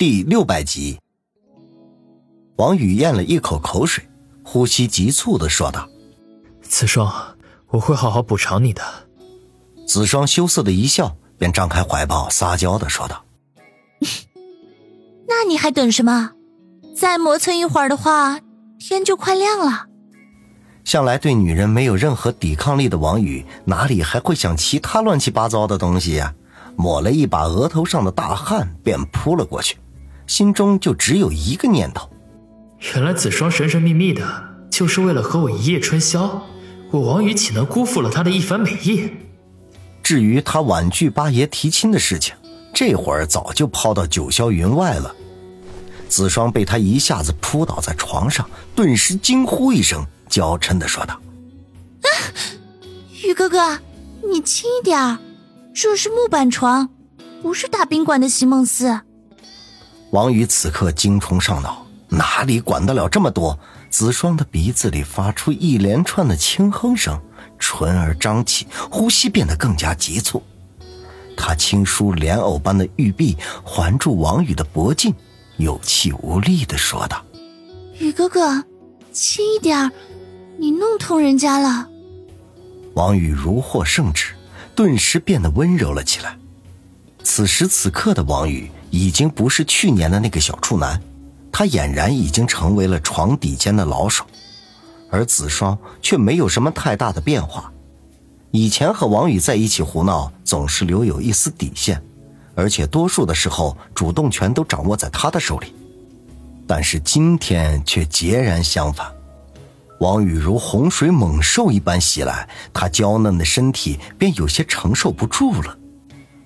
[0.00, 0.98] 第六百集。
[2.56, 4.08] 王宇咽了一口口水，
[4.42, 5.86] 呼吸急促的说道
[6.62, 7.12] ：“子双，
[7.68, 8.82] 我会好好补偿你的。”
[9.86, 13.26] 子双羞涩的一笑，便张开怀抱撒娇的说道
[15.28, 16.30] ：“那你还等什么？
[16.96, 18.40] 再磨蹭一会儿的话，
[18.78, 19.88] 天就快亮了。”
[20.82, 26.34] 向来对女人没有任何抵抗力的王宇，哪里还会想其他乱七八糟的东西呀？
[26.74, 29.76] 抹了一把额头上的大汗，便扑了过去，
[30.30, 32.08] 心中就只有一个念头：
[32.94, 36.46] 原来子双神神秘秘的，就是为了和我一夜春宵。
[36.92, 39.10] 我王宇岂能辜负了他的一番美意？
[40.04, 42.32] 至于他婉拒八爷提亲的事情，
[42.72, 45.12] 这会儿早就抛到九霄云外了。
[46.08, 50.06] 子双被他一下子扑倒在床上，顿时惊呼一声。
[50.28, 51.20] 娇嗔的说道
[52.06, 52.08] ：“啊，
[53.24, 53.80] 宇哥哥，
[54.22, 55.18] 你轻一点
[55.74, 56.88] 这是木板床，
[57.42, 59.00] 不是大宾馆的席梦思。”
[60.10, 63.58] 王宇此刻精虫上脑，哪里管得了这么多？
[63.88, 67.20] 子双的鼻子里发出一连串的轻哼声，
[67.58, 70.42] 唇儿张起，呼吸变得更加急促。
[71.36, 75.12] 他轻舒莲藕般的玉臂，环住王宇的脖颈，
[75.56, 77.24] 有气无力的说道
[77.98, 78.64] ：“宇哥哥，
[79.12, 79.90] 轻一点
[80.56, 81.88] 你弄痛人家了，
[82.94, 84.34] 王宇如获圣旨，
[84.74, 86.36] 顿时变得温柔了起来。
[87.24, 91.00] 此时此刻的王宇已经不是去年的那个小处男，
[91.50, 94.24] 他俨然已经成为了床底间的老手，
[95.10, 97.72] 而子双却没有什么太大的变化。
[98.50, 102.02] 以前和王宇在一起胡闹，总是留有一丝底线，
[102.56, 105.72] 而且多数的时候主动权都掌握在他的手里，
[106.66, 109.06] 但是今天却截然相反。
[110.00, 115.76] 王宇如洪水猛兽一般袭来，他娇嫩的身体便有些承受不住了。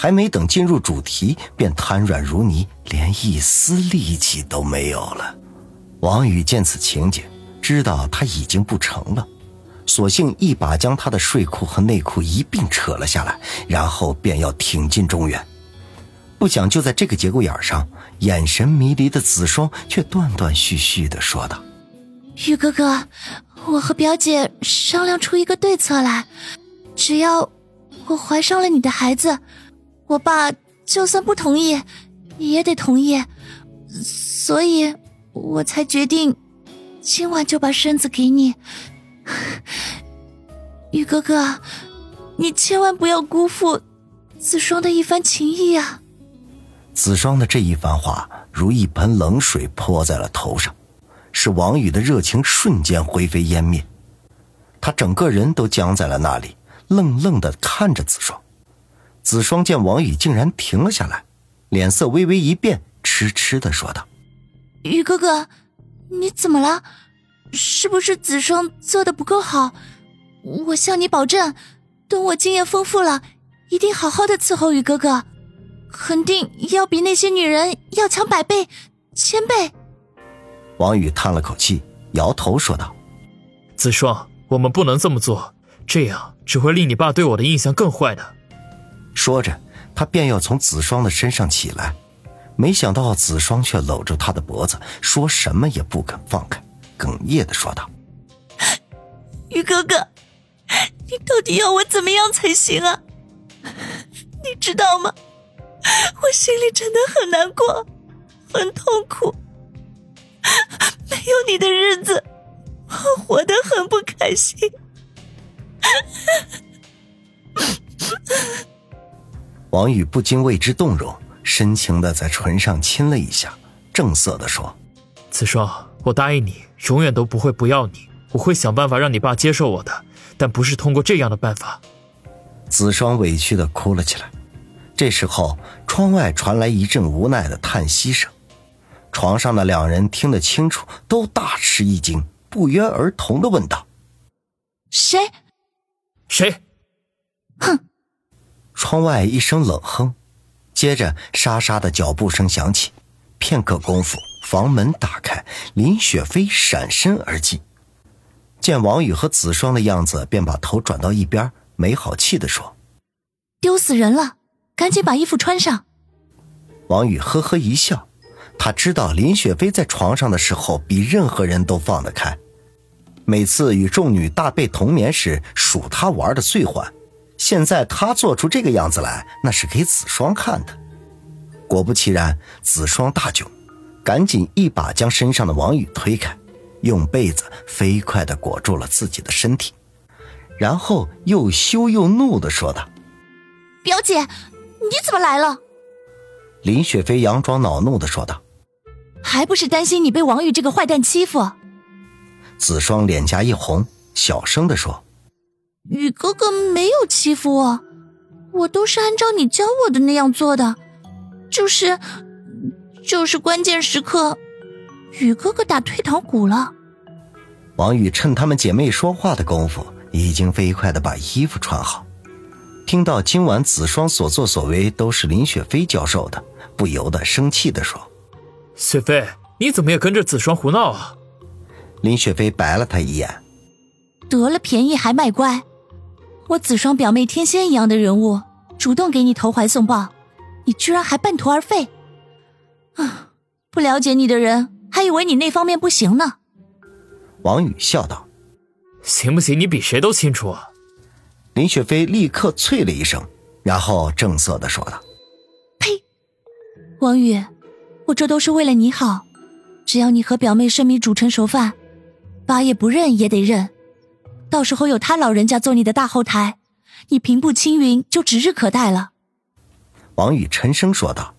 [0.00, 5.34] 还没等进入主题，便瘫软如泥，连一丝力气都没有了。
[5.98, 7.24] 王宇见此情景，
[7.60, 9.26] 知道他已经不成了，
[9.86, 15.44] 索性一把将他的睡裤和内裤一并扯了下来，然后便要挺进中原。
[16.38, 17.84] 不想就在这个节骨眼上，
[18.20, 21.60] 眼神迷离的子双却断断续续的说道。
[22.46, 23.02] 玉哥哥，
[23.66, 26.24] 我和表姐商量出一个对策来，
[26.94, 27.50] 只要
[28.06, 29.40] 我怀上了你的孩子，
[30.08, 30.50] 我爸
[30.84, 31.80] 就算不同意，
[32.38, 33.22] 也得同意，
[34.02, 34.94] 所以
[35.32, 36.34] 我才决定
[37.00, 38.54] 今晚就把身子给你。
[40.92, 41.60] 玉哥哥，
[42.36, 43.80] 你千万不要辜负
[44.38, 46.00] 子双的一番情谊啊！
[46.94, 50.74] 子双的这一番话如一盆冷水泼在了头上。
[51.30, 53.84] 使王宇的热情瞬间灰飞烟灭，
[54.80, 56.56] 他整个人都僵在了那里，
[56.88, 58.40] 愣愣的看着子双。
[59.28, 61.22] 子双见王宇竟然停了下来，
[61.68, 64.08] 脸色微微一变，痴痴的说道
[64.84, 65.48] ：“宇哥哥，
[66.08, 66.82] 你怎么了？
[67.52, 69.72] 是不是子双做的不够好？
[70.68, 71.54] 我向你保证，
[72.08, 73.20] 等我经验丰富了，
[73.68, 75.24] 一定好好的伺候宇哥哥，
[75.92, 78.66] 肯定要比那些女人要强百倍、
[79.14, 79.70] 千倍。”
[80.80, 82.96] 王宇叹了口气，摇头说道
[83.76, 85.54] ：“子双，我们不能这么做，
[85.86, 88.36] 这样只会令你爸对我的印象更坏的。”
[89.18, 89.60] 说着，
[89.96, 91.92] 他便要从子双的身上起来，
[92.54, 96.62] 没想到子双却搂住他的脖子，说什么也不肯放开，
[96.96, 97.90] 哽咽的说道
[99.50, 100.06] ：“宇哥哥，
[101.10, 103.02] 你到底要我怎么样才行啊？
[104.44, 105.12] 你知道吗？
[106.22, 107.84] 我心里真的很难过，
[108.52, 109.34] 很痛苦。”
[111.10, 112.22] 没有你的日子，
[112.88, 114.56] 我活得很不开心。
[119.70, 123.52] 王宇不禁为之动容，深情的在唇上亲了一下，
[123.92, 124.74] 正色的说
[125.30, 130.04] ：“子双，我答应你，永远都不会不要你，我会想办法让你爸接受我的，
[130.38, 131.80] 但不是通过这样的办法。”
[132.70, 134.30] 子双委屈的哭了起来。
[134.96, 138.30] 这时候，窗外传来一阵无奈的叹息声。
[139.12, 143.86] 床上的两人听得清楚，都大吃一惊，不约而同的问道
[144.90, 145.18] ：“谁？
[146.28, 146.62] 谁？”
[147.60, 147.87] 哼！
[148.78, 150.14] 窗外一声冷哼，
[150.72, 152.92] 接着沙沙的脚步声响起。
[153.38, 154.16] 片刻功夫，
[154.46, 155.44] 房门打开，
[155.74, 157.60] 林雪飞闪身而进，
[158.60, 162.76] 见王宇和子双的样子，便把头转到一边，没好气的说
[163.60, 164.36] ：“丢死人了，
[164.76, 165.84] 赶紧把衣服穿上。”
[166.86, 168.06] 王宇呵呵一笑。
[168.60, 172.38] 他知道林雪飞在床上的时候比任何人都放得开，
[173.24, 176.92] 每次与众女大被同眠时数他玩的最欢，
[177.38, 180.78] 现在他做出这个样子来，那是给子双看的。
[181.66, 183.46] 果不其然，子双大窘，
[184.04, 186.36] 赶紧一把将身上的王宇推开，
[186.82, 189.72] 用被子飞快地裹住了自己的身体，
[190.58, 192.88] 然后又羞又怒地说道
[193.84, 195.58] ：“表姐，你怎么来了？”
[196.64, 198.42] 林雪飞佯装恼怒地说道
[199.22, 201.52] ：“还不是担心你被王宇这个坏蛋欺负。”
[202.58, 205.04] 子双脸颊一红，小声地说
[205.90, 207.80] ：“宇哥哥没有欺负我，
[208.52, 210.74] 我都是按照你教我的那样做的。”
[211.50, 211.98] 就是，
[213.02, 214.36] 就是关键时刻，
[215.18, 216.72] 雨哥哥打退堂鼓了。
[217.76, 222.04] 王宇趁她们姐妹说话的功夫，已经飞快的把衣服穿好。
[222.86, 226.42] 听到今晚子双所作所为都是林雪飞教授的，
[226.76, 228.00] 不由得生气的说
[228.76, 229.26] ：“雪飞，
[229.58, 231.14] 你怎么也跟着子双胡闹啊？”
[232.02, 233.42] 林雪飞白了他一眼
[234.28, 235.62] ：“得了便宜还卖乖，
[236.48, 238.40] 我子双表妹天仙一样的人物，
[238.78, 240.08] 主动给你投怀送抱。”
[240.64, 241.88] 你居然还半途而废，
[242.96, 243.30] 啊！
[243.70, 246.34] 不了解你的人还以为你那方面不行呢。
[247.40, 248.28] 王宇笑道
[249.02, 249.58] ：“行不行？
[249.58, 250.54] 你比谁都清楚。”
[251.56, 253.26] 林雪飞立刻啐了一声，
[253.62, 255.00] 然后正色的说道
[255.80, 256.04] ：“呸！
[257.00, 257.42] 王宇，
[258.08, 259.22] 我这都是为了你好。
[259.86, 261.72] 只要你和表妹生米煮成熟饭，
[262.44, 263.70] 爸也不认也得认。
[264.50, 266.58] 到时候有他老人家做你的大后台，
[267.08, 269.10] 你平步青云就指日可待了。”
[270.16, 271.34] 王宇沉声说道：“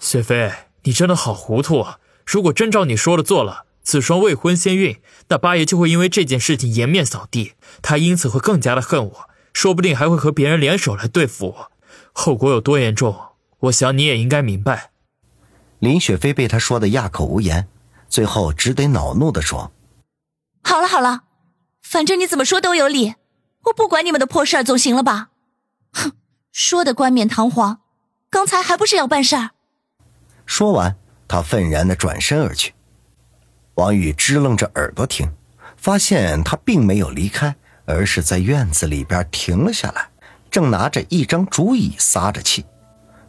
[0.00, 0.52] 雪飞，
[0.84, 1.98] 你真的好糊涂啊！
[2.24, 7.52] 如果真照你说的做了，子双未婚先孕，那八爷就会因为这件事情颜面扫地，
[7.82, 11.72] 他因此会更加的恨我，说不定还会和别人联手来对付我，
[12.12, 13.16] 后果有多严重，
[13.60, 14.90] 我想你也应该明白。”
[15.80, 17.68] 林雪飞被他说的哑口无言，
[18.08, 19.72] 最后只得恼怒的说
[20.64, 21.24] ：“好了好了，
[21.90, 23.14] 反正你怎么说都有理，
[23.64, 25.30] 我不管你们的破事儿总行了吧？
[25.94, 26.12] 哼，
[26.52, 27.80] 说的冠冕堂皇。”
[28.28, 29.52] 刚才还不是要办事儿？
[30.44, 30.94] 说完，
[31.26, 32.74] 他愤然的转身而去。
[33.76, 35.32] 王宇支棱着耳朵听，
[35.78, 37.56] 发现他并没有离开，
[37.86, 40.10] 而是在院子里边停了下来，
[40.50, 42.66] 正拿着一张竹椅撒着气，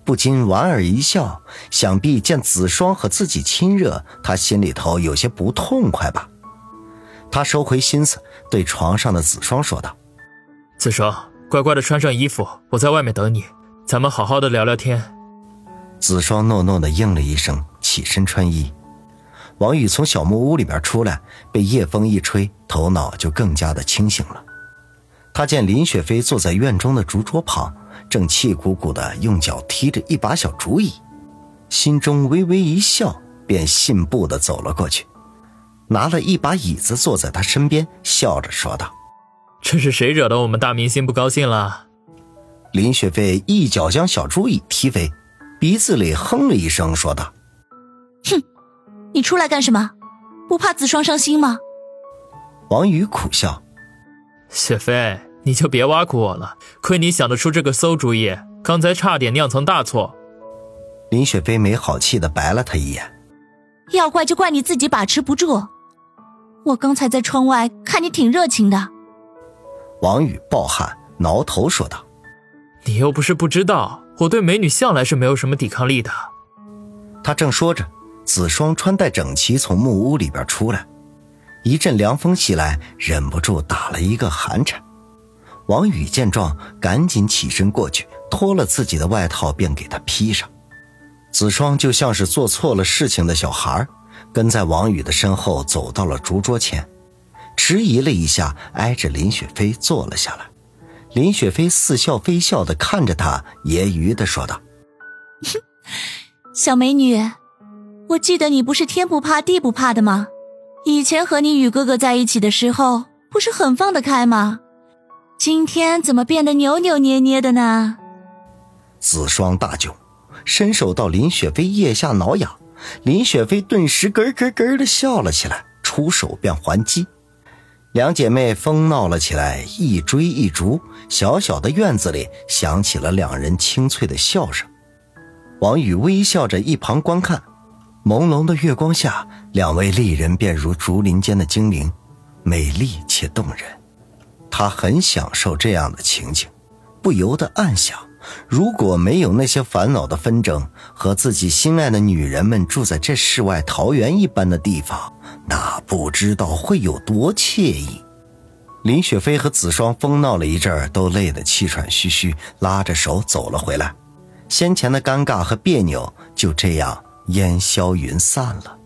[0.03, 1.41] 不禁莞尔一笑。
[1.71, 6.29] 想必见子双和自己亲热，他心里头有些不痛快吧。
[7.31, 9.95] 他收回心思，对床上的子双说道
[10.79, 11.15] ：“子双，
[11.49, 13.45] 乖乖的穿上衣服，我在外面等你。”
[13.85, 15.03] 咱们好好的聊聊天。
[15.99, 18.71] 子双诺诺的应了一声，起身穿衣。
[19.57, 21.19] 王宇从小木屋里边出来，
[21.51, 24.43] 被夜风一吹，头脑就更加的清醒了。
[25.33, 27.75] 他见林雪飞坐在院中的竹桌旁，
[28.09, 30.93] 正气鼓鼓的用脚踢着一把小竹椅，
[31.69, 35.05] 心中微微一笑，便信步的走了过去，
[35.89, 38.93] 拿了一把椅子坐在他身边，笑着说道
[39.61, 41.87] ：“这是谁惹得我们大明星不高兴了？”
[42.71, 45.11] 林雪飞一脚将小猪椅踢飞，
[45.59, 47.33] 鼻子里哼了一声，说道
[48.29, 48.41] ：“哼，
[49.13, 49.91] 你出来干什么？
[50.47, 51.57] 不怕子双伤心吗？”
[52.69, 53.63] 王宇苦笑
[54.49, 56.55] ：“雪飞，你就别挖苦我了。
[56.83, 60.15] 亏你想得出这个馊主意，刚才差点酿成大错。”
[61.09, 63.11] 林雪飞没好气的白了他一眼
[63.93, 65.67] ：“要怪就怪你自己把持不住。
[66.69, 68.89] 我刚才在窗外看你挺热情的。”
[70.01, 72.05] 王宇暴汗，挠头说道。
[72.85, 76.09] 你又不是不知道，我对美女向来是没有什么抵抗力的。
[77.23, 77.85] 他正说着，
[78.23, 80.87] 子双穿戴整齐从木屋里边出来，
[81.63, 84.81] 一阵凉风袭来，忍不住打了一个寒颤。
[85.67, 90.49] 王宇见状，赶紧起身过去，脱了自己的外套，便给他披上。
[91.31, 93.85] 子双就像是做错了事情的小孩，
[94.33, 96.87] 跟在王宇的身后走到了竹桌前，
[97.57, 100.45] 迟疑了一下，挨着林雪飞坐了下来。
[101.13, 104.61] 林雪飞似笑非笑的看着他，揶揄的说道
[106.53, 107.31] ：“小美女，
[108.09, 110.27] 我记得你不是天不怕地不怕的吗？
[110.85, 114.59] 以前和你宇哥哥在一起的时候，不是很放得开吗？
[115.37, 117.97] 今天怎么变得扭扭捏捏的呢？”
[118.99, 119.91] 子双大窘，
[120.45, 122.55] 伸手到林雪飞腋下挠痒，
[123.03, 127.05] 林雪飞顿时咯咯咯的笑了起来，出手便还击。
[127.93, 134.67] 两姐妹疯闹了起来，一追一逐，小小的院子里响起了两人清脆的笑声。
[135.59, 137.41] 王宇微笑着一旁观看，
[138.05, 141.91] 朦胧的月光下，两位丽人便如竹林间的精灵，
[142.43, 143.57] 美丽且动人。
[144.51, 146.47] 他很享受这样的情景，
[147.01, 147.97] 不由得暗想：
[148.47, 155.13] 如果没有那些烦恼的纷争，和自己心爱的女人们住在这世外桃源一般的地方。
[155.47, 158.03] 那不知道会有多惬意。
[158.83, 163.93] 林雪飞和子双疯闹了一阵儿，都累得气喘吁吁，拉着手走了回来。
[164.47, 168.78] 先前的尴尬和别扭就这样烟消云散了。